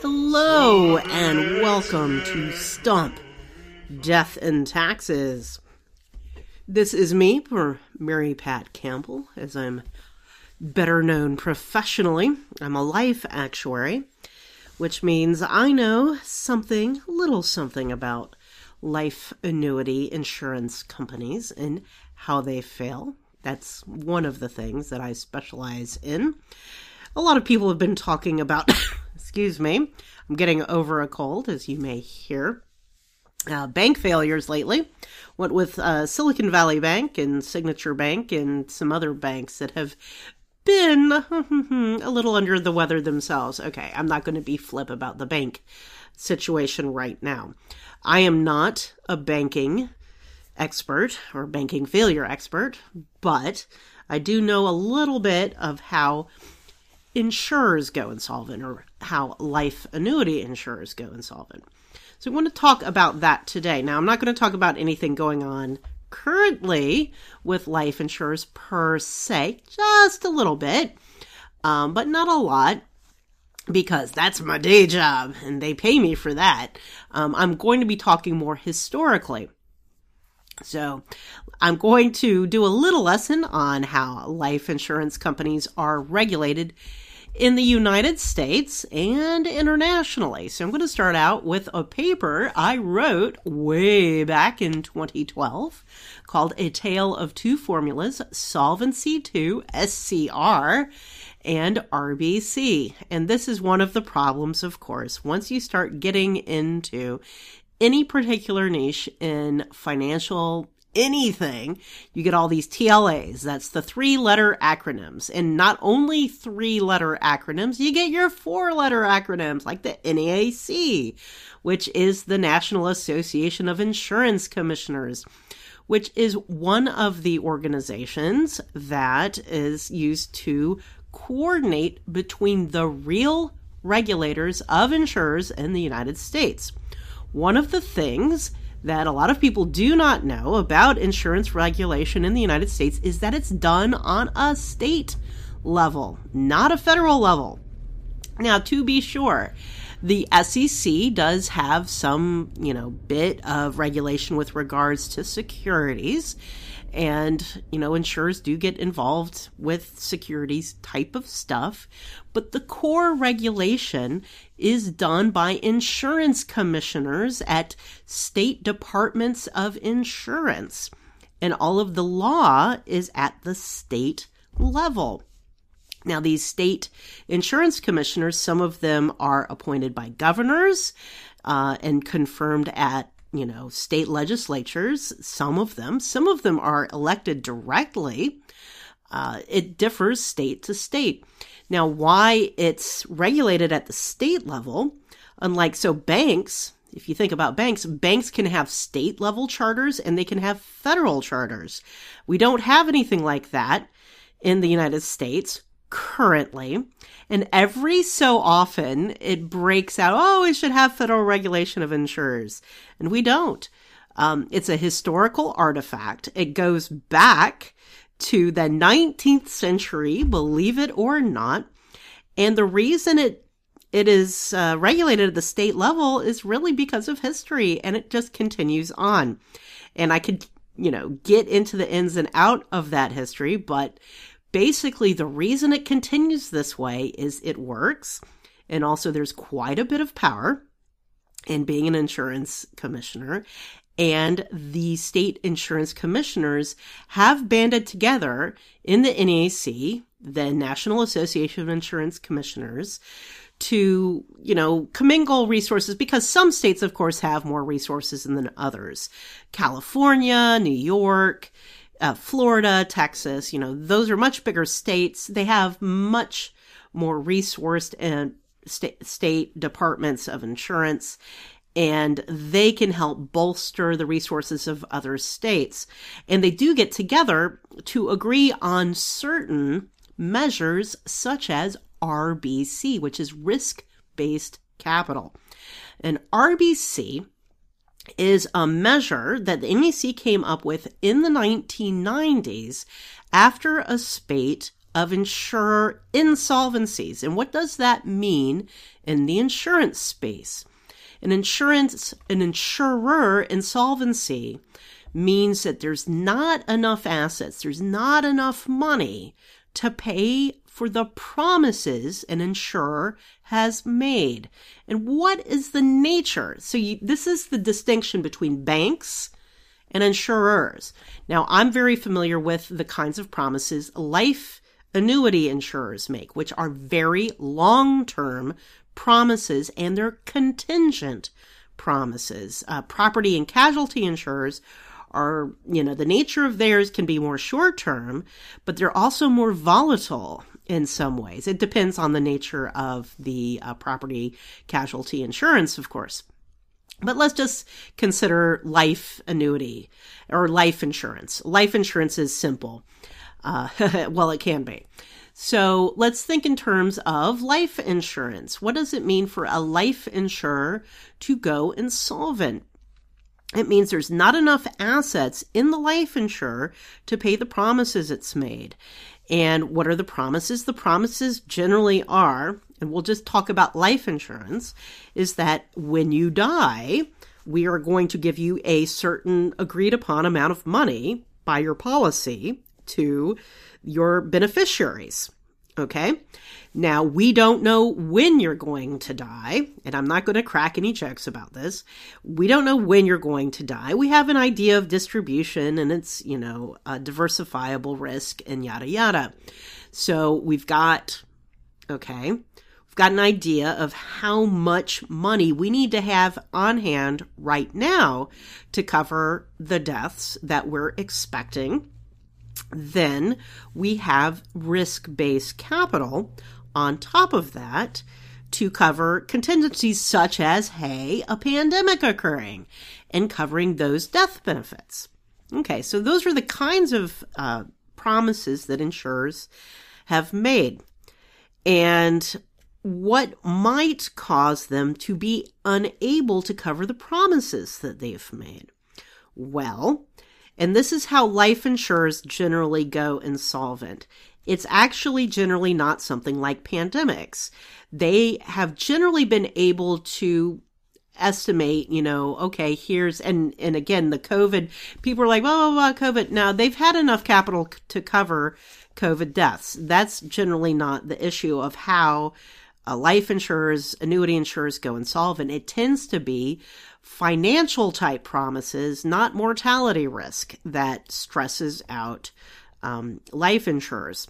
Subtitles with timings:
[0.00, 3.20] Hello and welcome to Stump
[4.00, 5.60] Death and Taxes.
[6.66, 7.44] This is me,
[7.96, 9.82] Mary Pat Campbell, as I'm
[10.60, 12.36] better known professionally.
[12.60, 14.02] I'm a life actuary,
[14.78, 18.34] which means I know something, little something about
[18.80, 21.82] life annuity insurance companies and
[22.14, 23.14] how they fail.
[23.42, 26.36] That's one of the things that I specialize in.
[27.14, 28.70] A lot of people have been talking about,
[29.14, 29.92] excuse me,
[30.28, 32.62] I'm getting over a cold, as you may hear.
[33.50, 34.88] Uh, bank failures lately.
[35.34, 39.96] What with uh, Silicon Valley Bank and Signature Bank and some other banks that have
[40.64, 41.10] been
[42.02, 43.58] a little under the weather themselves.
[43.58, 45.64] Okay, I'm not going to be flip about the bank
[46.16, 47.54] situation right now.
[48.04, 49.90] I am not a banking
[50.62, 52.78] expert or banking failure expert,
[53.20, 53.66] but
[54.08, 56.28] I do know a little bit of how
[57.16, 61.64] insurers go insolvent or how life annuity insurers go insolvent.
[62.20, 63.82] So I want to talk about that today.
[63.82, 69.00] Now, I'm not going to talk about anything going on currently with life insurers per
[69.00, 70.96] se, just a little bit,
[71.64, 72.82] um, but not a lot
[73.70, 76.78] because that's my day job and they pay me for that.
[77.10, 79.48] Um, I'm going to be talking more historically.
[80.62, 81.02] So,
[81.60, 86.74] I'm going to do a little lesson on how life insurance companies are regulated
[87.34, 90.48] in the United States and internationally.
[90.48, 95.84] So I'm going to start out with a paper I wrote way back in 2012
[96.26, 100.90] called A Tale of Two Formulas Solvency II SCR
[101.44, 102.94] and RBC.
[103.10, 105.24] And this is one of the problems, of course.
[105.24, 107.20] Once you start getting into
[107.82, 111.78] any particular niche in financial anything,
[112.12, 113.42] you get all these TLAs.
[113.42, 115.30] That's the three letter acronyms.
[115.32, 121.14] And not only three letter acronyms, you get your four letter acronyms like the NAIC,
[121.62, 125.24] which is the National Association of Insurance Commissioners,
[125.86, 130.78] which is one of the organizations that is used to
[131.10, 133.52] coordinate between the real
[133.82, 136.72] regulators of insurers in the United States.
[137.32, 138.52] One of the things
[138.84, 142.98] that a lot of people do not know about insurance regulation in the United States
[143.02, 145.16] is that it's done on a state
[145.64, 147.58] level, not a federal level.
[148.38, 149.54] Now, to be sure,
[150.02, 156.36] the SEC does have some, you know, bit of regulation with regards to securities
[156.92, 161.88] and you know insurers do get involved with securities type of stuff
[162.32, 164.22] but the core regulation
[164.56, 167.76] is done by insurance commissioners at
[168.06, 170.90] state departments of insurance.
[171.40, 175.22] And all of the law is at the state level.
[176.04, 176.88] Now, these state
[177.28, 180.92] insurance commissioners, some of them are appointed by governors
[181.44, 186.88] uh, and confirmed at you know, state legislatures, some of them, some of them are
[186.92, 188.38] elected directly.
[189.10, 191.24] Uh, it differs state to state.
[191.70, 194.94] Now, why it's regulated at the state level,
[195.40, 200.18] unlike so banks, if you think about banks, banks can have state level charters and
[200.18, 201.82] they can have federal charters.
[202.26, 203.88] We don't have anything like that
[204.42, 206.82] in the United States currently.
[207.28, 212.62] And every so often it breaks out, oh, we should have federal regulation of insurers.
[212.98, 213.68] And we don't.
[214.16, 216.30] Um, it's a historical artifact.
[216.34, 217.74] It goes back
[218.20, 221.66] to the 19th century, believe it or not.
[222.38, 223.46] And the reason it
[223.92, 228.08] it is uh, regulated at the state level is really because of history and it
[228.08, 229.38] just continues on.
[229.94, 234.00] And I could, you know, get into the ins and out of that history, but
[234.52, 238.20] basically the reason it continues this way is it works
[238.68, 240.62] and also there's quite a bit of power
[241.46, 243.44] in being an insurance commissioner
[243.98, 246.76] and the state insurance commissioners
[247.08, 248.54] have banded together
[248.84, 253.00] in the NAIC, the National Association of Insurance Commissioners,
[253.58, 259.08] to, you know, commingle resources because some states, of course, have more resources than others.
[259.52, 261.52] California, New York,
[262.02, 265.28] uh, Florida, Texas, you know, those are much bigger states.
[265.28, 266.52] They have much
[266.92, 268.34] more resourced and
[268.66, 271.16] st- state departments of insurance
[271.74, 275.86] and they can help bolster the resources of other states.
[276.28, 279.88] And they do get together to agree on certain
[280.18, 283.84] measures such as RBC, which is risk
[284.16, 285.34] based capital.
[286.00, 287.26] And RBC
[288.18, 292.84] is a measure that the NAIC came up with in the 1990s
[293.32, 297.22] after a spate of insurer insolvencies.
[297.22, 298.68] And what does that mean
[299.04, 300.64] in the insurance space?
[301.22, 304.60] An insurance, an insurer insolvency
[305.14, 309.34] means that there's not enough assets, there's not enough money
[309.74, 314.48] to pay for the promises an insurer has made.
[314.88, 316.56] And what is the nature?
[316.60, 319.28] So you, this is the distinction between banks
[319.90, 320.94] and insurers.
[321.28, 324.62] Now, I'm very familiar with the kinds of promises life
[324.94, 328.54] annuity insurers make, which are very long term
[328.94, 331.28] promises and they're contingent
[331.76, 332.64] promises.
[332.66, 334.62] Uh, property and casualty insurers
[335.10, 338.24] are, you know, the nature of theirs can be more short term,
[338.64, 341.46] but they're also more volatile in some ways.
[341.46, 344.36] It depends on the nature of the uh, property
[344.66, 346.22] casualty insurance, of course.
[347.00, 349.90] But let's just consider life annuity
[350.28, 351.44] or life insurance.
[351.44, 352.84] Life insurance is simple.
[353.42, 353.68] Uh,
[354.10, 354.86] well, it can be.
[355.34, 358.60] So let's think in terms of life insurance.
[358.60, 360.84] What does it mean for a life insurer
[361.20, 362.64] to go insolvent?
[363.54, 366.72] It means there's not enough assets in the life insurer
[367.06, 368.76] to pay the promises it's made.
[369.30, 370.64] And what are the promises?
[370.64, 374.74] The promises generally are, and we'll just talk about life insurance,
[375.14, 377.02] is that when you die,
[377.46, 381.74] we are going to give you a certain agreed upon amount of money by your
[381.74, 383.36] policy to
[383.82, 385.30] your beneficiaries.
[385.78, 386.20] Okay.
[386.74, 390.76] Now, we don't know when you're going to die, and I'm not going to crack
[390.76, 391.84] any jokes about this.
[392.24, 393.94] We don't know when you're going to die.
[393.94, 398.86] We have an idea of distribution and it's, you know, a diversifiable risk and yada
[398.86, 399.32] yada.
[399.92, 401.22] So we've got,
[401.90, 407.26] okay, we've got an idea of how much money we need to have on hand
[407.36, 408.28] right now
[408.72, 411.90] to cover the deaths that we're expecting
[412.72, 413.36] then
[413.74, 416.32] we have risk based capital
[416.74, 418.02] on top of that
[418.52, 422.66] to cover contingencies such as, hey, a pandemic occurring
[423.10, 425.08] and covering those death benefits.
[425.52, 427.64] Okay, so those are the kinds of uh,
[427.96, 429.48] promises that insurers
[430.06, 430.82] have made.
[431.64, 432.42] And
[432.82, 438.72] what might cause them to be unable to cover the promises that they've made?
[439.34, 440.06] Well,
[440.58, 444.06] and this is how life insurers generally go insolvent.
[444.44, 447.50] It's actually generally not something like pandemics.
[447.92, 450.60] They have generally been able to
[451.18, 454.70] estimate, you know, okay, here's, and, and again, the COVID,
[455.02, 456.30] people are like, oh, well, COVID.
[456.30, 458.56] Now they've had enough capital to cover
[458.96, 459.76] COVID deaths.
[459.78, 462.32] That's generally not the issue of how
[462.86, 465.50] uh, life insurers, annuity insurers go insolvent.
[465.50, 466.60] It tends to be
[467.00, 472.30] financial type promises, not mortality risk, that stresses out
[472.82, 474.28] um, life insurers.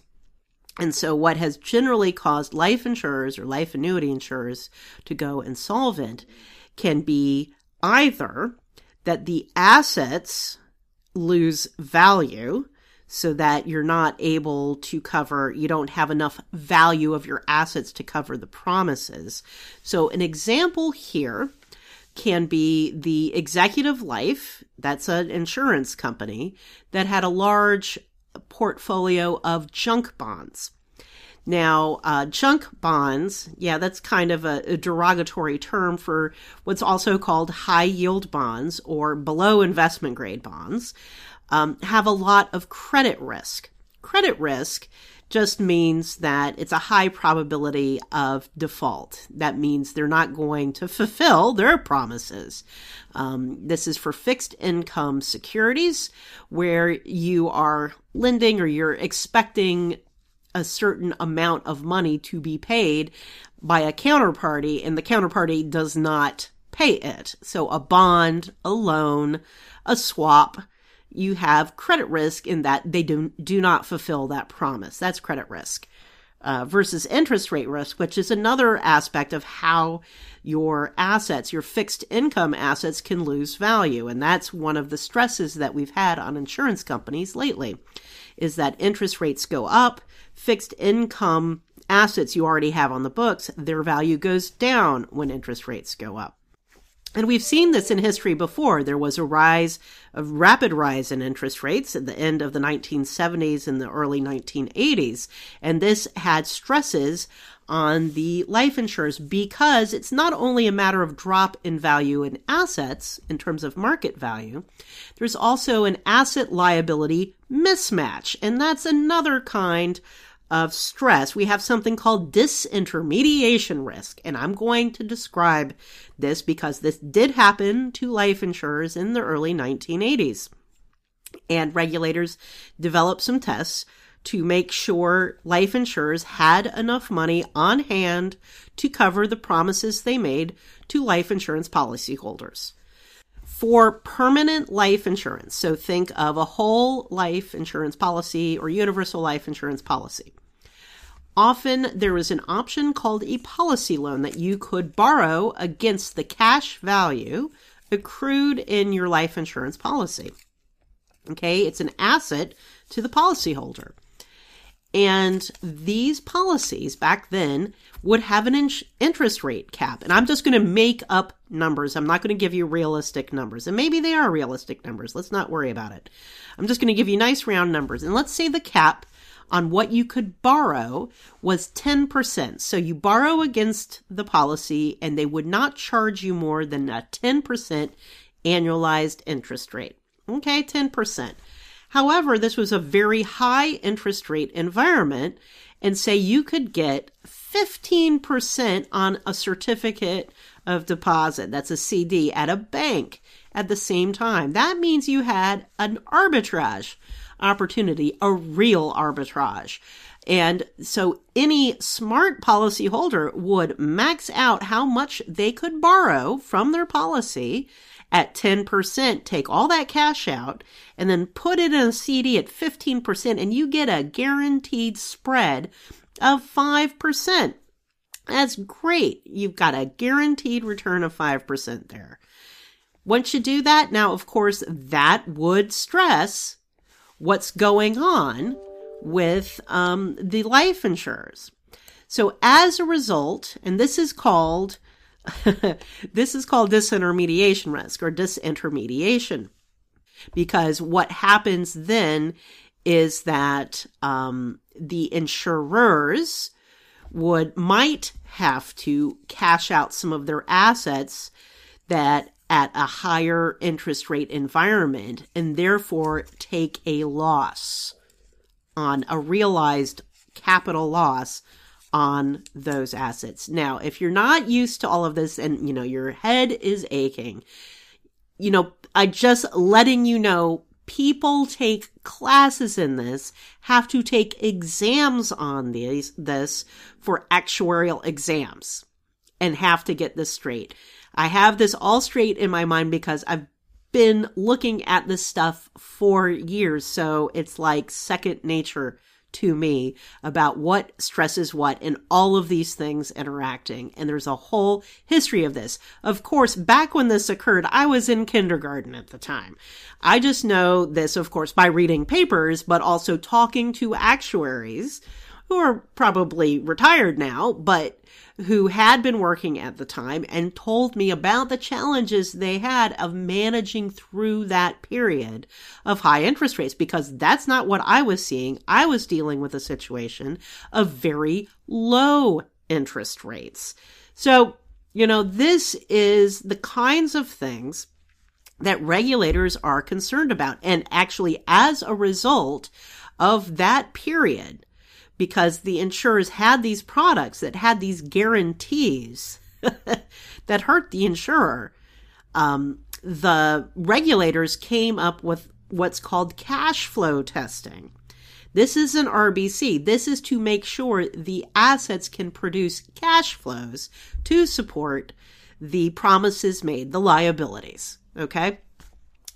[0.79, 4.69] And so, what has generally caused life insurers or life annuity insurers
[5.05, 6.25] to go insolvent
[6.75, 7.53] can be
[7.83, 8.55] either
[9.03, 10.57] that the assets
[11.13, 12.65] lose value
[13.15, 17.91] so that you're not able to cover, you don't have enough value of your assets
[17.91, 19.43] to cover the promises.
[19.83, 21.51] So, an example here
[22.15, 26.55] can be the executive life, that's an insurance company
[26.89, 27.99] that had a large
[28.49, 30.71] portfolio of junk bonds.
[31.45, 37.17] Now, uh, junk bonds, yeah, that's kind of a, a, derogatory term for what's also
[37.17, 40.93] called high yield bonds or below investment grade bonds,
[41.49, 43.69] um, have a lot of credit risk.
[44.01, 44.87] Credit risk
[45.29, 49.25] just means that it's a high probability of default.
[49.31, 52.63] That means they're not going to fulfill their promises.
[53.15, 56.11] Um, this is for fixed income securities
[56.49, 59.97] where you are lending or you're expecting
[60.53, 63.09] a certain amount of money to be paid
[63.59, 67.33] by a counterparty and the counterparty does not pay it.
[67.41, 69.41] So a bond, a loan,
[69.85, 70.57] a swap,
[71.13, 74.97] you have credit risk in that they do, do not fulfill that promise.
[74.97, 75.87] That's credit risk.
[76.41, 80.01] Uh, versus interest rate risk, which is another aspect of how
[80.41, 84.09] your assets, your fixed income assets, can lose value.
[84.09, 87.77] And that's one of the stresses that we've had on insurance companies lately
[88.35, 90.01] is that interest rates go up,
[90.33, 95.67] fixed income assets you already have on the books, their value goes down when interest
[95.67, 96.37] rates go up.
[97.15, 98.83] And we've seen this in history before.
[98.83, 99.77] There was a rise,
[100.13, 104.19] a rapid rise in interest rates at the end of the 1970s and the early
[104.19, 105.27] 1980s.
[105.61, 107.27] And this had stresses
[107.69, 112.39] on the life insurers because it's not only a matter of drop in value in
[112.47, 114.63] assets in terms of market value,
[115.17, 118.35] there's also an asset liability mismatch.
[118.41, 119.99] And that's another kind
[120.51, 124.21] of stress, we have something called disintermediation risk.
[124.23, 125.73] And I'm going to describe
[126.17, 130.49] this because this did happen to life insurers in the early 1980s.
[131.49, 132.37] And regulators
[132.79, 133.85] developed some tests
[134.25, 138.37] to make sure life insurers had enough money on hand
[138.77, 140.55] to cover the promises they made
[140.87, 142.73] to life insurance policyholders.
[143.63, 149.47] For permanent life insurance, so think of a whole life insurance policy or universal life
[149.47, 150.33] insurance policy.
[151.37, 156.25] Often there is an option called a policy loan that you could borrow against the
[156.25, 157.51] cash value
[157.89, 160.33] accrued in your life insurance policy.
[161.29, 162.55] Okay, it's an asset
[162.89, 163.93] to the policyholder.
[164.93, 167.73] And these policies back then
[168.03, 168.69] would have an in-
[168.99, 170.03] interest rate cap.
[170.03, 171.95] And I'm just going to make up numbers.
[171.95, 173.65] I'm not going to give you realistic numbers.
[173.65, 175.15] And maybe they are realistic numbers.
[175.15, 176.09] Let's not worry about it.
[176.57, 178.03] I'm just going to give you nice round numbers.
[178.03, 179.07] And let's say the cap
[179.49, 181.09] on what you could borrow
[181.41, 182.61] was 10%.
[182.61, 187.07] So you borrow against the policy and they would not charge you more than a
[187.11, 187.91] 10%
[188.45, 189.97] annualized interest rate.
[190.27, 191.33] Okay, 10%.
[191.93, 195.37] However, this was a very high interest rate environment
[195.79, 200.31] and say you could get 15% on a certificate
[200.65, 201.51] of deposit.
[201.51, 203.21] That's a CD at a bank
[203.53, 204.53] at the same time.
[204.53, 206.95] That means you had an arbitrage
[207.39, 209.79] opportunity, a real arbitrage.
[210.25, 216.87] And so any smart policyholder would max out how much they could borrow from their
[216.87, 217.69] policy
[218.13, 220.63] at 10%, take all that cash out
[220.97, 225.71] and then put it in a CD at 15% and you get a guaranteed spread
[226.21, 227.55] of 5%.
[228.27, 229.23] That's great.
[229.25, 232.19] You've got a guaranteed return of 5% there.
[233.03, 236.57] Once you do that, now of course that would stress
[237.17, 238.55] what's going on
[239.01, 241.51] with um, the life insurers.
[242.07, 244.77] So as a result, and this is called
[246.13, 249.49] this is called disintermediation risk or disintermediation
[250.33, 252.33] because what happens then
[252.85, 256.51] is that um, the insurers
[257.11, 261.31] would might have to cash out some of their assets
[261.87, 267.93] that at a higher interest rate environment and therefore take a loss
[268.75, 270.01] on a realized
[270.33, 271.41] capital loss
[271.93, 273.47] on those assets.
[273.47, 276.87] Now, if you're not used to all of this and, you know, your head is
[276.89, 277.43] aching,
[278.39, 283.31] you know, I just letting you know people take classes in this,
[283.61, 286.65] have to take exams on these, this
[286.99, 288.85] for actuarial exams
[289.39, 290.73] and have to get this straight.
[291.15, 293.45] I have this all straight in my mind because I've
[293.91, 296.85] been looking at this stuff for years.
[296.85, 298.99] So it's like second nature
[299.33, 303.93] to me about what stresses what and all of these things interacting.
[303.97, 305.79] And there's a whole history of this.
[306.03, 309.55] Of course, back when this occurred, I was in kindergarten at the time.
[310.01, 315.01] I just know this, of course, by reading papers, but also talking to actuaries
[315.49, 317.99] who are probably retired now, but
[318.41, 322.93] who had been working at the time and told me about the challenges they had
[322.93, 325.45] of managing through that period
[325.85, 328.59] of high interest rates because that's not what I was seeing.
[328.67, 330.39] I was dealing with a situation
[330.71, 333.75] of very low interest rates.
[334.15, 334.57] So,
[334.93, 337.87] you know, this is the kinds of things
[338.59, 340.57] that regulators are concerned about.
[340.63, 342.69] And actually, as a result
[343.19, 344.65] of that period,
[345.23, 349.39] because the insurers had these products that had these guarantees
[350.47, 351.71] that hurt the insurer.
[352.35, 357.93] Um, the regulators came up with what's called cash flow testing.
[358.51, 359.85] This is an RBC.
[359.85, 363.89] This is to make sure the assets can produce cash flows
[364.25, 365.13] to support
[365.61, 367.97] the promises made, the liabilities.
[368.17, 368.59] Okay?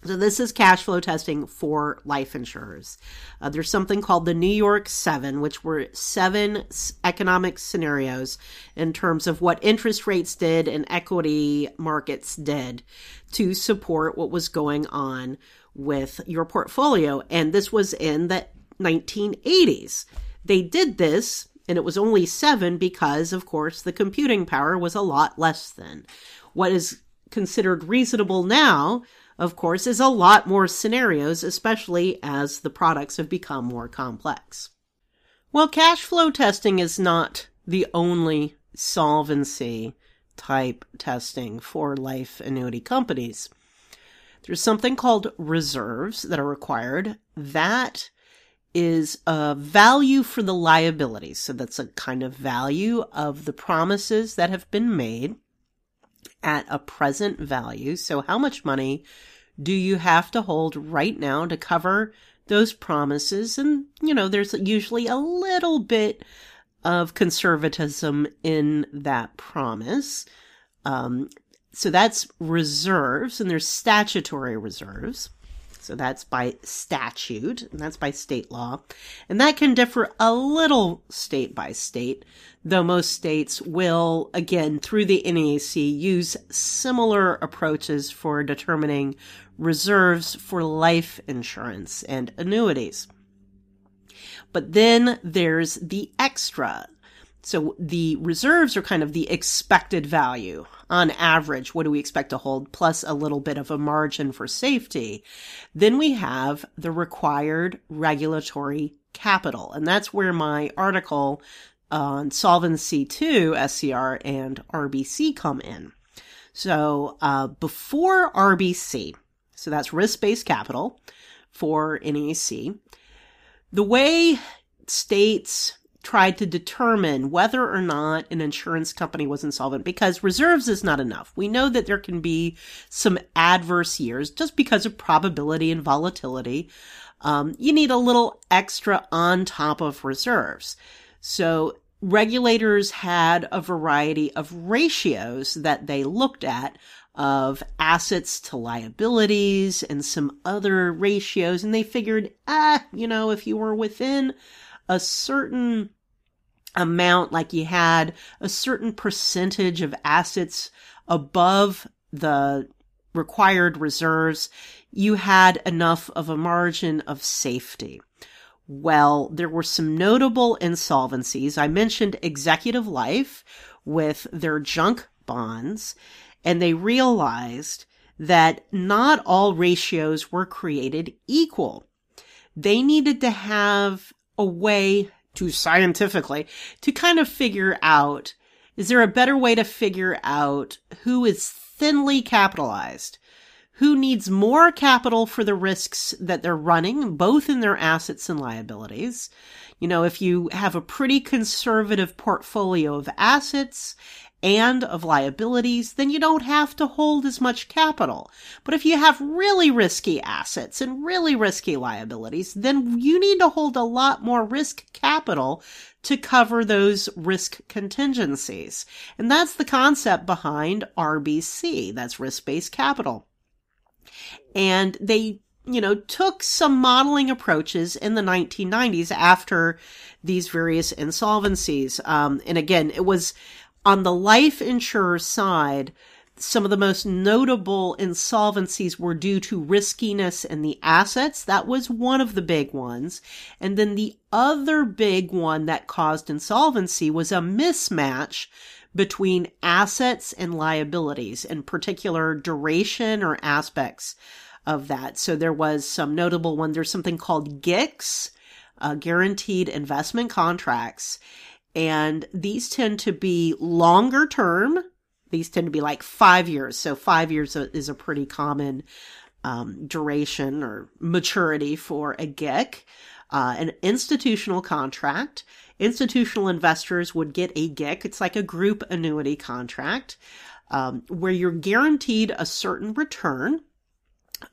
[0.04, 3.00] So this is cash flow testing for life insurers.
[3.42, 6.66] Uh, there's something called the New York Seven, which were seven
[7.04, 8.38] economic scenarios
[8.76, 12.84] in terms of what interest rates did and equity markets did
[13.32, 15.38] to support what was going on
[15.74, 17.24] with your portfolio.
[17.32, 18.46] And this was in the
[18.80, 20.06] 1980s.
[20.46, 24.94] They did this, and it was only seven because, of course, the computing power was
[24.94, 26.06] a lot less than
[26.54, 27.02] what is
[27.32, 29.04] considered reasonable now
[29.38, 34.70] of course, is a lot more scenarios, especially as the products have become more complex.
[35.52, 39.96] Well, cash flow testing is not the only solvency
[40.36, 43.50] type testing for life annuity companies.
[44.44, 47.18] There's something called reserves that are required.
[47.36, 48.10] That
[48.74, 51.40] is a value for the liabilities.
[51.40, 55.36] So that's a kind of value of the promises that have been made
[56.48, 57.98] at a present value.
[57.98, 59.04] So how much money
[59.62, 62.14] do you have to hold right now to cover
[62.48, 63.58] those promises?
[63.58, 66.24] And, you know, there's usually a little bit
[66.86, 70.26] of conservatism in that promise.
[70.86, 71.30] Um,
[71.74, 75.30] so that's reserves, and there's statutory reserves.
[75.88, 78.82] So that's by statute, and that's by state law.
[79.30, 82.26] And that can differ a little state by state,
[82.66, 89.16] though most states will, again, through the NAIC, use similar approaches for determining
[89.58, 93.08] reserves for life insurance and annuities.
[94.52, 96.90] But then there's the extra.
[97.44, 100.66] So the reserves are kind of the expected value.
[100.90, 104.32] On average, what do we expect to hold plus a little bit of a margin
[104.32, 105.24] for safety?
[105.76, 109.72] Then we have the required regulatory capital.
[109.74, 111.42] And that's where my article
[111.92, 115.92] on Solvency 2, SCR, and RBC come in.
[116.54, 119.16] So uh, before RBC,
[119.56, 121.00] so that's risk based capital
[121.52, 122.78] for NAIC,
[123.72, 124.40] the way
[124.88, 125.78] states
[126.08, 131.02] tried to determine whether or not an insurance company was insolvent because reserves is not
[131.02, 131.34] enough.
[131.36, 132.56] We know that there can be
[132.90, 136.70] some adverse years just because of probability and volatility.
[137.20, 140.78] Um, you need a little extra on top of reserves.
[141.20, 146.78] So regulators had a variety of ratios that they looked at
[147.16, 151.66] of assets to liabilities and some other ratios.
[151.66, 154.34] And they figured, ah, you know, if you were within
[154.88, 155.90] a certain
[156.76, 160.72] amount, like you had a certain percentage of assets
[161.08, 162.68] above the
[163.14, 164.50] required reserves,
[164.92, 168.02] you had enough of a margin of safety.
[168.68, 171.58] Well, there were some notable insolvencies.
[171.58, 173.44] I mentioned Executive Life
[173.86, 175.96] with their junk bonds,
[176.44, 177.86] and they realized
[178.20, 181.88] that not all ratios were created equal.
[182.56, 186.48] They needed to have a way to scientifically
[186.82, 188.34] to kind of figure out
[188.76, 193.18] is there a better way to figure out who is thinly capitalized?
[193.74, 198.40] Who needs more capital for the risks that they're running, both in their assets and
[198.40, 199.32] liabilities?
[199.80, 203.96] You know, if you have a pretty conservative portfolio of assets
[204.44, 208.30] and of liabilities, then you don't have to hold as much capital.
[208.64, 213.50] But if you have really risky assets and really risky liabilities, then you need to
[213.50, 215.64] hold a lot more risk capital
[216.04, 218.86] to cover those risk contingencies.
[219.18, 221.96] And that's the concept behind RBC.
[221.96, 223.28] That's risk-based capital.
[224.56, 229.78] And they you know, took some modeling approaches in the 1990s after
[230.24, 232.00] these various insolvencies.
[232.08, 233.34] Um, and again, it was
[233.88, 235.94] on the life insurer side,
[236.36, 241.42] some of the most notable insolvencies were due to riskiness in the assets.
[241.46, 243.22] That was one of the big ones.
[243.62, 248.48] And then the other big one that caused insolvency was a mismatch
[248.94, 254.16] between assets and liabilities, in particular duration or aspects
[254.66, 255.18] of that.
[255.18, 256.74] So there was some notable one.
[256.74, 258.32] There's something called GICs,
[258.80, 261.20] uh, guaranteed investment contracts.
[261.78, 264.80] And these tend to be longer term.
[265.30, 266.76] These tend to be like five years.
[266.76, 268.82] So five years is a pretty common
[269.44, 272.84] um, duration or maturity for a GIC.
[273.30, 275.44] Uh, an institutional contract.
[275.78, 278.06] Institutional investors would get a GIC.
[278.06, 280.18] It's like a group annuity contract
[280.72, 283.62] um, where you're guaranteed a certain return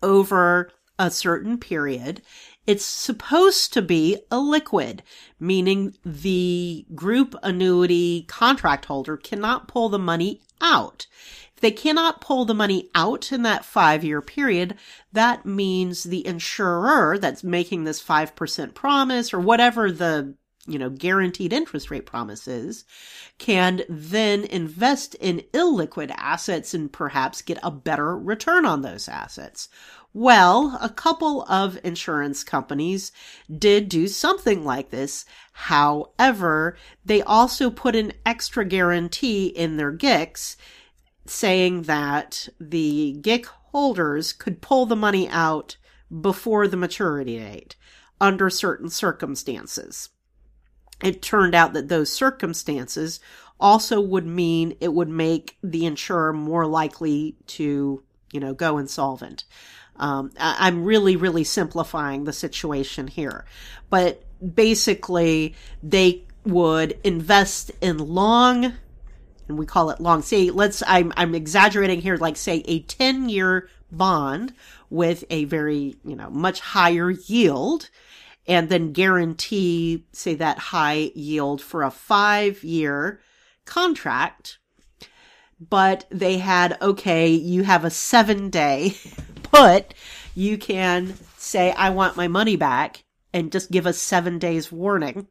[0.03, 2.21] over a certain period
[2.67, 5.03] it's supposed to be a liquid,
[5.39, 11.07] meaning the group annuity contract holder cannot pull the money out.
[11.55, 14.77] If they cannot pull the money out in that five year period,
[15.13, 20.35] that means the insurer that's making this 5% promise or whatever the
[20.67, 22.85] you know, guaranteed interest rate promises
[23.39, 29.69] can then invest in illiquid assets and perhaps get a better return on those assets.
[30.17, 33.11] Well, a couple of insurance companies
[33.53, 35.25] did do something like this.
[35.53, 40.55] However, they also put an extra guarantee in their GICs
[41.27, 45.79] saying that the GIC holders could pull the money out
[46.21, 47.75] before the maturity date
[48.21, 50.11] under certain circumstances.
[51.03, 53.19] It turned out that those circumstances
[53.59, 59.45] also would mean it would make the insurer more likely to, you know, go insolvent.
[59.97, 63.45] Um, I- I'm really, really simplifying the situation here.
[63.91, 64.23] But
[64.55, 68.75] basically, they would invest in long,
[69.49, 73.29] and we call it long, say, let's, I'm, I'm exaggerating here, like say a 10
[73.29, 74.55] year bond
[74.91, 77.91] with a very, you know, much higher yield
[78.47, 83.21] and then guarantee, say, that high yield for a five year
[83.65, 84.59] contract.
[85.61, 88.97] But they had, okay, you have a seven day
[89.55, 89.95] put.
[90.35, 95.29] You can say, I want my money back and just give us seven days warning,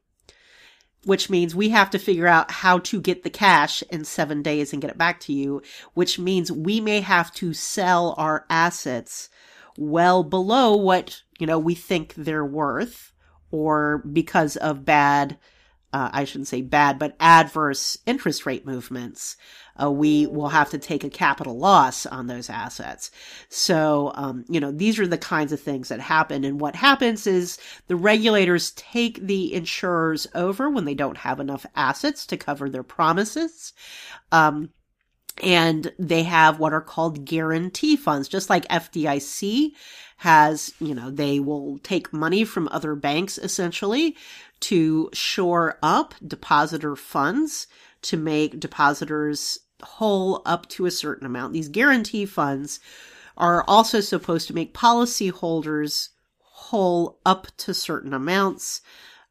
[1.03, 4.71] which means we have to figure out how to get the cash in seven days
[4.71, 5.61] and get it back to you,
[5.93, 9.29] which means we may have to sell our assets
[9.77, 13.11] well below what, you know, we think they're worth
[13.51, 15.37] or because of bad,
[15.91, 19.37] uh, I shouldn't say bad, but adverse interest rate movements.
[19.81, 23.09] Uh, we will have to take a capital loss on those assets.
[23.49, 26.43] So, um, you know, these are the kinds of things that happen.
[26.43, 27.57] And what happens is
[27.87, 32.83] the regulators take the insurers over when they don't have enough assets to cover their
[32.83, 33.73] promises.
[34.31, 34.69] Um,
[35.41, 39.71] and they have what are called guarantee funds, just like FDIC
[40.17, 44.15] has, you know, they will take money from other banks essentially
[44.59, 47.67] to shore up depositor funds
[48.03, 51.53] to make depositors whole up to a certain amount.
[51.53, 52.79] These guarantee funds
[53.37, 58.81] are also supposed to make policyholders whole up to certain amounts.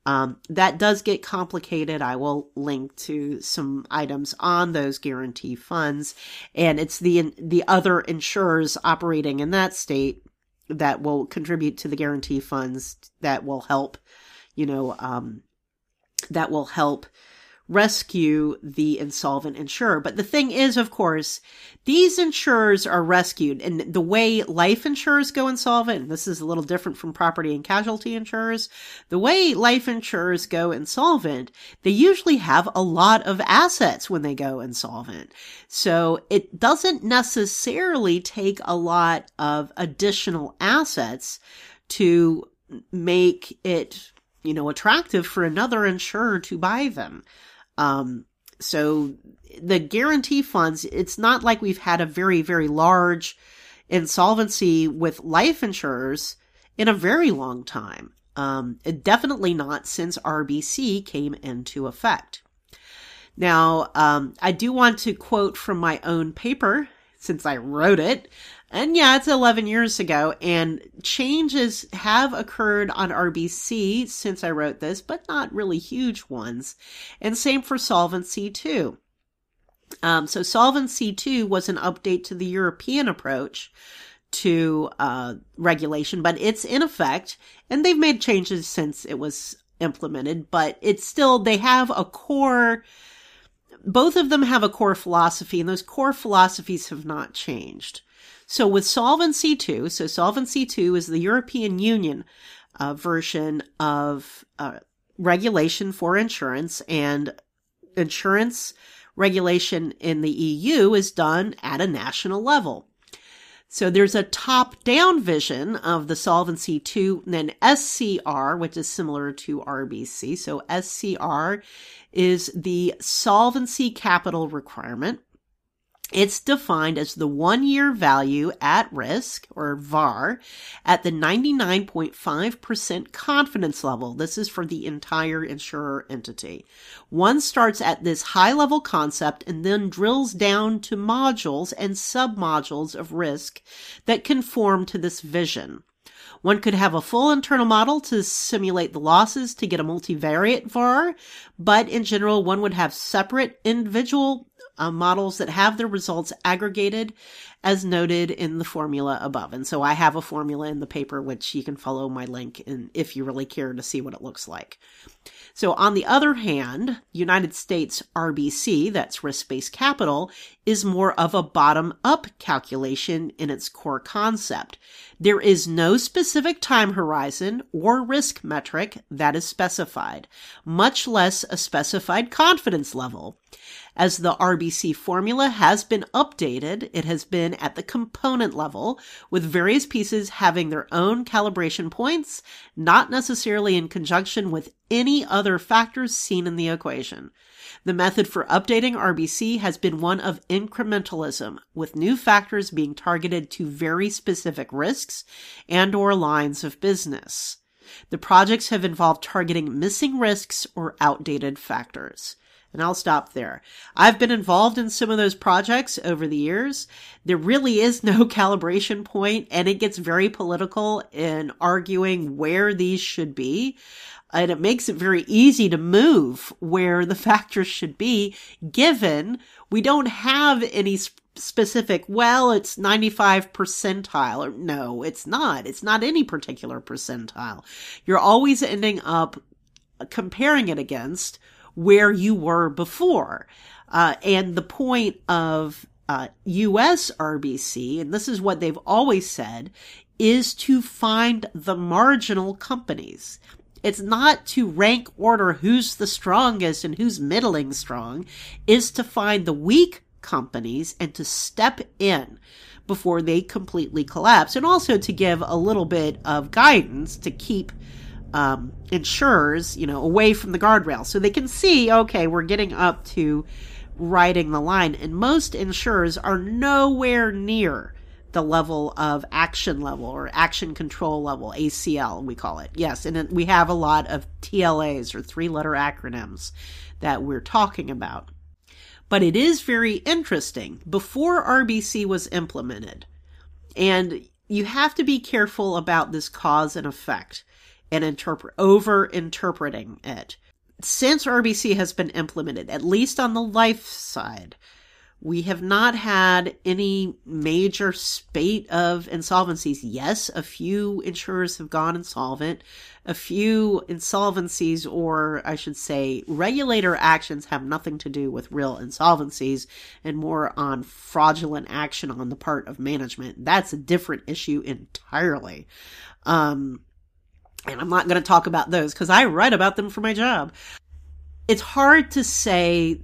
[0.05, 2.03] Um, that does get complicated.
[2.03, 6.17] I will link to some items on those guarantee funds,
[6.57, 10.25] and it's the the other insurers operating in that state
[10.69, 13.97] that will contribute to the guarantee funds that will help,
[14.57, 15.43] you know, um,
[16.31, 17.07] that will help
[17.69, 20.01] rescue the insolvent insurer.
[20.01, 21.41] But the thing is, of course,
[21.85, 26.63] these insurers are rescued and the way life insurers go insolvent, this is a little
[26.63, 28.69] different from property and casualty insurers.
[29.09, 31.51] The way life insurers go insolvent,
[31.83, 35.33] they usually have a lot of assets when they go insolvent.
[35.69, 41.41] So it doesn't necessarily take a lot of additional assets
[41.89, 42.45] to
[42.91, 47.23] make it you know, attractive for another insurer to buy them.
[47.83, 48.27] Um,
[48.61, 49.15] so
[49.61, 53.37] the guarantee funds, it's not like we've had a very, very large
[53.89, 56.37] insolvency with life insurers
[56.79, 58.13] in a very long time.
[58.37, 62.43] Um, definitely not since RBC came into effect.
[63.37, 68.29] Now, um, I do want to quote from my own paper since I wrote it.
[68.75, 74.81] And yeah, it's 11 years ago, and changes have occurred on RBC since I wrote
[74.81, 76.77] this, but not really huge ones.
[77.21, 78.97] And same for Solvency 2.
[80.03, 83.71] Um, so Solvency 2 was an update to the European approach
[84.31, 87.37] to uh, regulation, but it's in effect,
[87.69, 92.85] and they've made changes since it was implemented, but it's still, they have a core
[93.85, 98.03] both of them have a core philosophy, and those core philosophies have not changed.
[98.53, 102.27] So with Solvency II, so Solvency II is the European Union
[102.79, 104.81] uh, version of uh,
[105.17, 107.33] regulation for insurance, and
[107.97, 108.75] insurance
[109.17, 112.89] regulation in the EU is done at a national level.
[113.69, 118.87] So there's a top down vision of the Solvency II and then SCR, which is
[118.87, 120.37] similar to RBC.
[120.37, 121.63] So SCR
[122.13, 125.21] is the solvency capital requirement.
[126.13, 130.41] It's defined as the one year value at risk or VAR
[130.85, 134.13] at the 99.5% confidence level.
[134.13, 136.67] This is for the entire insurer entity.
[137.09, 142.95] One starts at this high level concept and then drills down to modules and submodules
[142.95, 143.63] of risk
[144.05, 145.83] that conform to this vision.
[146.43, 150.67] One could have a full internal model to simulate the losses to get a multivariate
[150.67, 151.15] VAR,
[151.59, 157.13] but in general, one would have separate individual uh, models that have their results aggregated
[157.65, 159.53] as noted in the formula above.
[159.53, 162.61] And so I have a formula in the paper, which you can follow my link
[162.61, 164.79] in if you really care to see what it looks like.
[165.55, 170.31] So on the other hand, United States RBC, that's risk-based capital,
[170.65, 174.79] is more of a bottom-up calculation in its core concept.
[175.21, 180.27] There is no specific time horizon or risk metric that is specified,
[180.65, 183.39] much less a specified confidence level.
[183.95, 188.99] As the RBC formula has been updated, it has been at the component level,
[189.31, 192.43] with various pieces having their own calibration points,
[192.77, 197.31] not necessarily in conjunction with any other factors seen in the equation.
[197.85, 203.51] The method for updating RBC has been one of incrementalism, with new factors being targeted
[203.53, 205.25] to very specific risks
[205.69, 207.59] and or lines of business.
[208.11, 212.37] The projects have involved targeting missing risks or outdated factors.
[212.73, 213.63] And I'll stop there.
[213.97, 216.87] I've been involved in some of those projects over the years.
[217.25, 223.01] There really is no calibration point and it gets very political in arguing where these
[223.01, 223.77] should be.
[224.35, 228.35] And it makes it very easy to move where the factors should be
[228.71, 229.39] given
[229.73, 230.99] we don't have any
[231.35, 234.55] specific, well, it's 95 percentile.
[234.55, 235.67] No, it's not.
[235.67, 237.65] It's not any particular percentile.
[238.05, 239.43] You're always ending up
[240.11, 241.39] comparing it against
[241.75, 243.47] where you were before.
[243.89, 249.71] Uh, and the point of uh, US RBC, and this is what they've always said,
[250.19, 253.39] is to find the marginal companies.
[253.83, 258.27] It's not to rank order who's the strongest and who's middling strong,
[258.67, 262.39] is to find the weak companies and to step in
[262.87, 267.73] before they completely collapse and also to give a little bit of guidance to keep
[268.33, 272.73] um, insurers, you know, away from the guardrail so they can see, okay, we're getting
[272.73, 273.45] up to
[273.97, 274.95] riding the line.
[274.95, 277.95] And most insurers are nowhere near
[278.33, 282.71] the level of action level or action control level, ACL, we call it.
[282.75, 283.05] Yes.
[283.05, 286.53] And we have a lot of TLAs or three letter acronyms
[287.01, 288.31] that we're talking about.
[289.09, 290.81] But it is very interesting.
[290.89, 293.05] Before RBC was implemented,
[293.77, 297.45] and you have to be careful about this cause and effect
[297.93, 300.37] and interpret over interpreting it.
[300.81, 304.57] Since RBC has been implemented, at least on the life side,
[305.21, 309.79] we have not had any major spate of insolvencies.
[309.83, 312.63] Yes, a few insurers have gone insolvent.
[313.07, 318.79] A few insolvencies, or I should say, regulator actions have nothing to do with real
[318.79, 319.69] insolvencies
[320.03, 323.45] and more on fraudulent action on the part of management.
[323.45, 325.69] That's a different issue entirely.
[326.25, 326.81] Um,
[327.67, 330.15] and I'm not going to talk about those because I write about them for my
[330.15, 330.53] job.
[331.49, 333.01] It's hard to say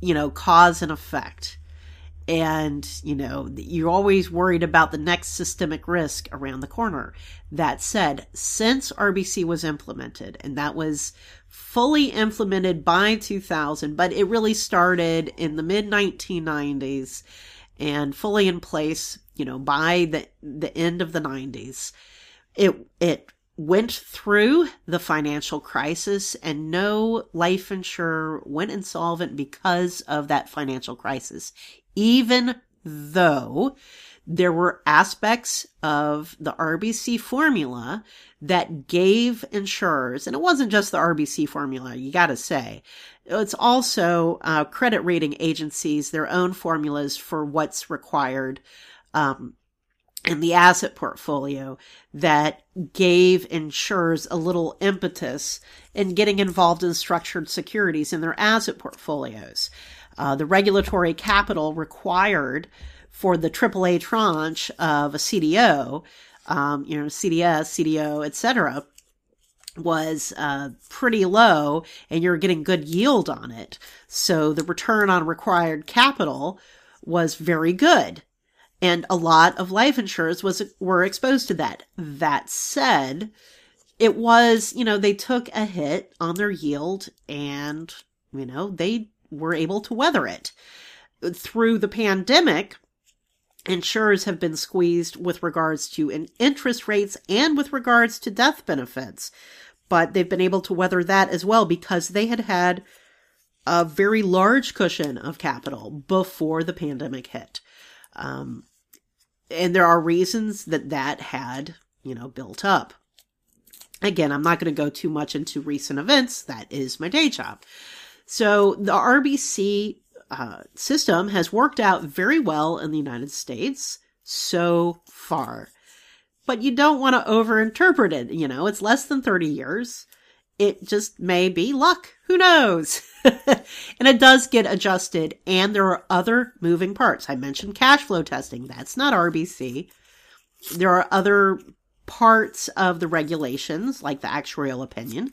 [0.00, 1.58] you know, cause and effect.
[2.28, 7.14] And, you know, you're always worried about the next systemic risk around the corner.
[7.52, 11.12] That said, since RBC was implemented, and that was
[11.48, 17.22] fully implemented by 2000, but it really started in the mid 1990s
[17.78, 21.92] and fully in place, you know, by the, the end of the 90s.
[22.56, 30.28] It, it went through the financial crisis and no life insurer went insolvent because of
[30.28, 31.52] that financial crisis,
[31.94, 33.74] even though
[34.26, 38.04] there were aspects of the RBC formula
[38.42, 42.82] that gave insurers, and it wasn't just the RBC formula, you gotta say,
[43.24, 48.60] it's also uh, credit rating agencies, their own formulas for what's required
[49.14, 49.54] um,
[50.26, 51.78] and the asset portfolio
[52.12, 52.62] that
[52.92, 55.60] gave insurers a little impetus
[55.94, 59.70] in getting involved in structured securities in their asset portfolios.
[60.18, 62.68] Uh, the regulatory capital required
[63.10, 66.02] for the AAA tranche of a CDO,
[66.48, 68.84] um, you know, CDS, CDO, etc.,
[69.76, 73.78] was uh, pretty low, and you're getting good yield on it.
[74.08, 76.58] So the return on required capital
[77.04, 78.22] was very good
[78.86, 81.82] and a lot of life insurers was were exposed to that.
[81.96, 83.32] That said,
[83.98, 87.92] it was, you know, they took a hit on their yield and,
[88.32, 90.52] you know, they were able to weather it.
[91.34, 92.76] Through the pandemic,
[93.66, 99.32] insurers have been squeezed with regards to interest rates and with regards to death benefits.
[99.88, 102.84] But they've been able to weather that as well because they had had
[103.66, 107.60] a very large cushion of capital before the pandemic hit.
[108.14, 108.64] Um,
[109.50, 112.94] and there are reasons that that had, you know, built up.
[114.02, 116.42] Again, I'm not going to go too much into recent events.
[116.42, 117.62] That is my day job.
[118.26, 125.00] So the RBC uh, system has worked out very well in the United States so
[125.06, 125.68] far.
[126.44, 128.30] But you don't want to overinterpret it.
[128.32, 130.06] You know, it's less than 30 years.
[130.58, 132.14] It just may be luck.
[132.26, 133.02] Who knows?
[133.24, 137.28] and it does get adjusted, and there are other moving parts.
[137.28, 138.66] I mentioned cash flow testing.
[138.66, 139.90] That's not RBC.
[140.74, 141.60] There are other
[142.06, 145.32] parts of the regulations, like the actuarial opinion,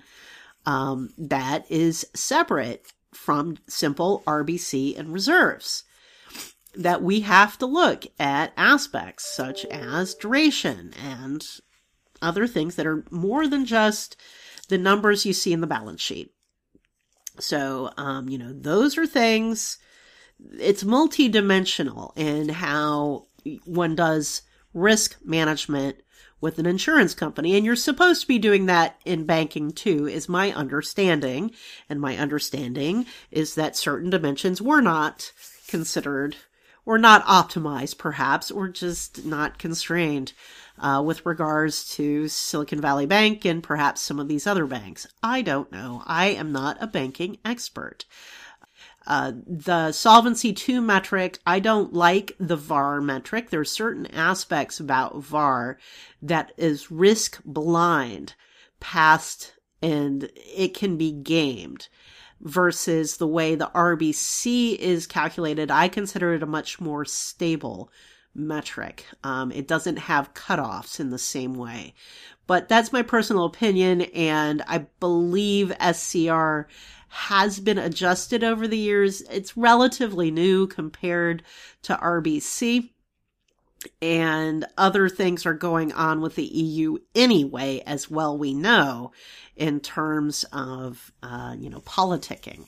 [0.66, 2.92] um, that is separate.
[3.14, 5.84] from simple RBC and reserves.
[6.76, 11.46] That we have to look at aspects such as duration and
[12.24, 14.18] other things that are more than just
[14.70, 16.34] the numbers you see in the balance sheet.
[17.40, 19.80] So, um, you know, those are things,
[20.60, 23.28] it's multidimensional in how
[23.66, 25.98] one does risk management
[26.42, 27.56] with an insurance company.
[27.56, 31.52] And you're supposed to be doing that in banking too, is my understanding.
[31.90, 35.32] And my understanding is that certain dimensions were not
[35.68, 36.36] considered
[36.86, 40.34] or not optimized, perhaps, or just not constrained
[40.80, 45.08] uh, with regards to Silicon Valley Bank and perhaps some of these other banks.
[45.22, 46.04] I don't know.
[46.06, 48.06] I am not a banking expert.
[49.06, 53.50] Uh, the Solvency 2 metric, I don't like the VAR metric.
[53.50, 55.78] There are certain aspects about VAR
[56.22, 58.36] that is risk blind
[58.80, 61.90] past and it can be gamed
[62.40, 65.70] versus the way the RBC is calculated.
[65.70, 67.92] I consider it a much more stable
[68.36, 69.06] metric.
[69.24, 71.94] Um, it doesn't have cutoffs in the same way.
[72.46, 76.68] But that's my personal opinion, and I believe SCR
[77.08, 79.22] has been adjusted over the years.
[79.30, 81.44] It's relatively new compared
[81.84, 82.90] to RBC.
[84.02, 89.12] And other things are going on with the EU anyway, as well we know,
[89.56, 92.66] in terms of, uh, you know, politicking.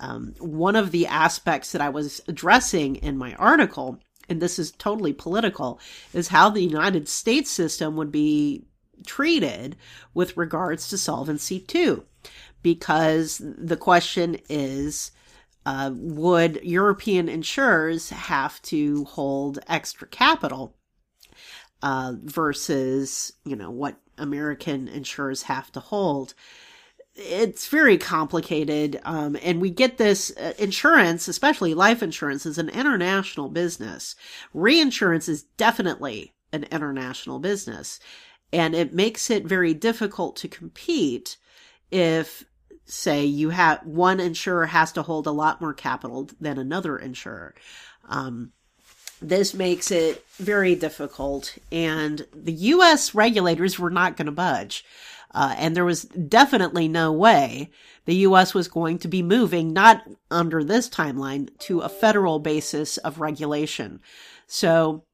[0.00, 4.72] Um, one of the aspects that I was addressing in my article and this is
[4.72, 5.80] totally political,
[6.12, 8.64] is how the United States system would be
[9.06, 9.76] treated
[10.14, 12.02] with regards to Solvency II.
[12.62, 15.10] Because the question is,
[15.66, 20.74] uh, would European insurers have to hold extra capital
[21.82, 26.34] uh, versus, you know, what American insurers have to hold?
[27.16, 29.00] It's very complicated.
[29.04, 34.16] Um, and we get this uh, insurance, especially life insurance, is an international business.
[34.52, 38.00] Reinsurance is definitely an international business.
[38.52, 41.36] And it makes it very difficult to compete
[41.90, 42.44] if,
[42.84, 47.54] say, you have one insurer has to hold a lot more capital than another insurer.
[48.08, 48.52] Um,
[49.22, 53.14] this makes it very difficult, and the U.S.
[53.14, 54.84] regulators were not going to budge.
[55.34, 57.70] Uh, and there was definitely no way
[58.04, 58.54] the U.S.
[58.54, 64.00] was going to be moving, not under this timeline, to a federal basis of regulation.
[64.46, 65.04] So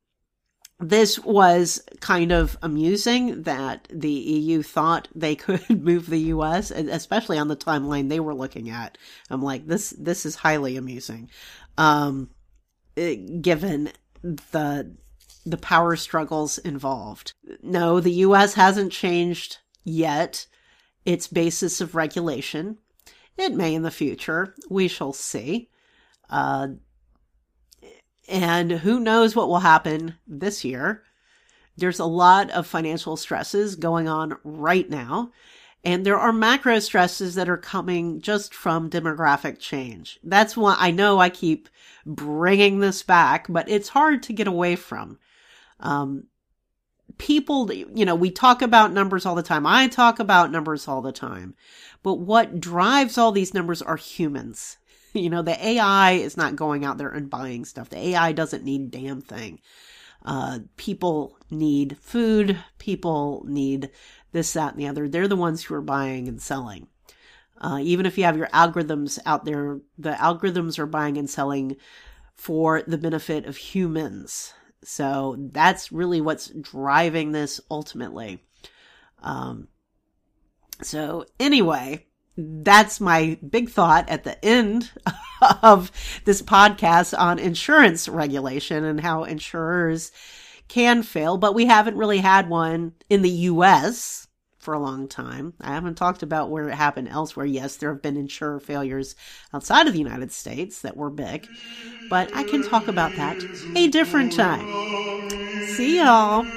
[0.81, 7.39] this was kind of amusing that the EU thought they could move the US, especially
[7.39, 8.99] on the timeline they were looking at.
[9.29, 11.31] I'm like, this this is highly amusing,
[11.77, 12.31] um,
[12.95, 14.97] given the
[15.47, 17.35] the power struggles involved.
[17.63, 20.47] No, the US hasn't changed yet
[21.05, 22.79] its basis of regulation.
[23.37, 24.55] It may in the future.
[24.69, 25.71] We shall see.
[26.29, 26.69] Uh,
[28.29, 31.03] and who knows what will happen this year.
[31.77, 35.33] There's a lot of financial stresses going on right now.
[35.83, 40.21] And there are macro stresses that are coming just from demographic change.
[40.23, 41.71] That's why I know I keep
[42.05, 45.19] bringing this back, but it's hard to get away from.
[45.81, 46.25] Um,
[47.21, 49.67] people, you know, we talk about numbers all the time.
[49.67, 51.55] I talk about numbers all the time.
[52.03, 54.79] But what drives all these numbers are humans.
[55.13, 57.89] You know, the AI is not going out there and buying stuff.
[57.89, 59.59] The AI doesn't need damn thing.
[60.25, 62.57] Uh, people need food.
[62.79, 63.91] People need
[64.31, 65.09] this, that, and the other.
[65.09, 66.87] They're the ones who are buying and selling.
[67.61, 71.75] Uh, even if you have your algorithms out there, the algorithms are buying and selling
[72.37, 74.55] for the benefit of humans.
[74.83, 78.43] So that's really what's driving this ultimately.
[79.23, 79.69] Um,
[80.83, 84.91] so anyway, that's my big thought at the end
[85.63, 85.93] of
[86.25, 90.13] this podcast on insurance regulation and how insurers
[90.69, 94.29] can fail, but we haven't really had one in the US
[94.61, 95.55] for a long time.
[95.61, 97.47] I haven't talked about where it happened elsewhere.
[97.47, 99.15] Yes, there have been insurer failures
[99.55, 101.51] outside of the United States that were big,
[102.09, 104.77] but I can talk about that a different time.
[105.61, 106.53] See y'all.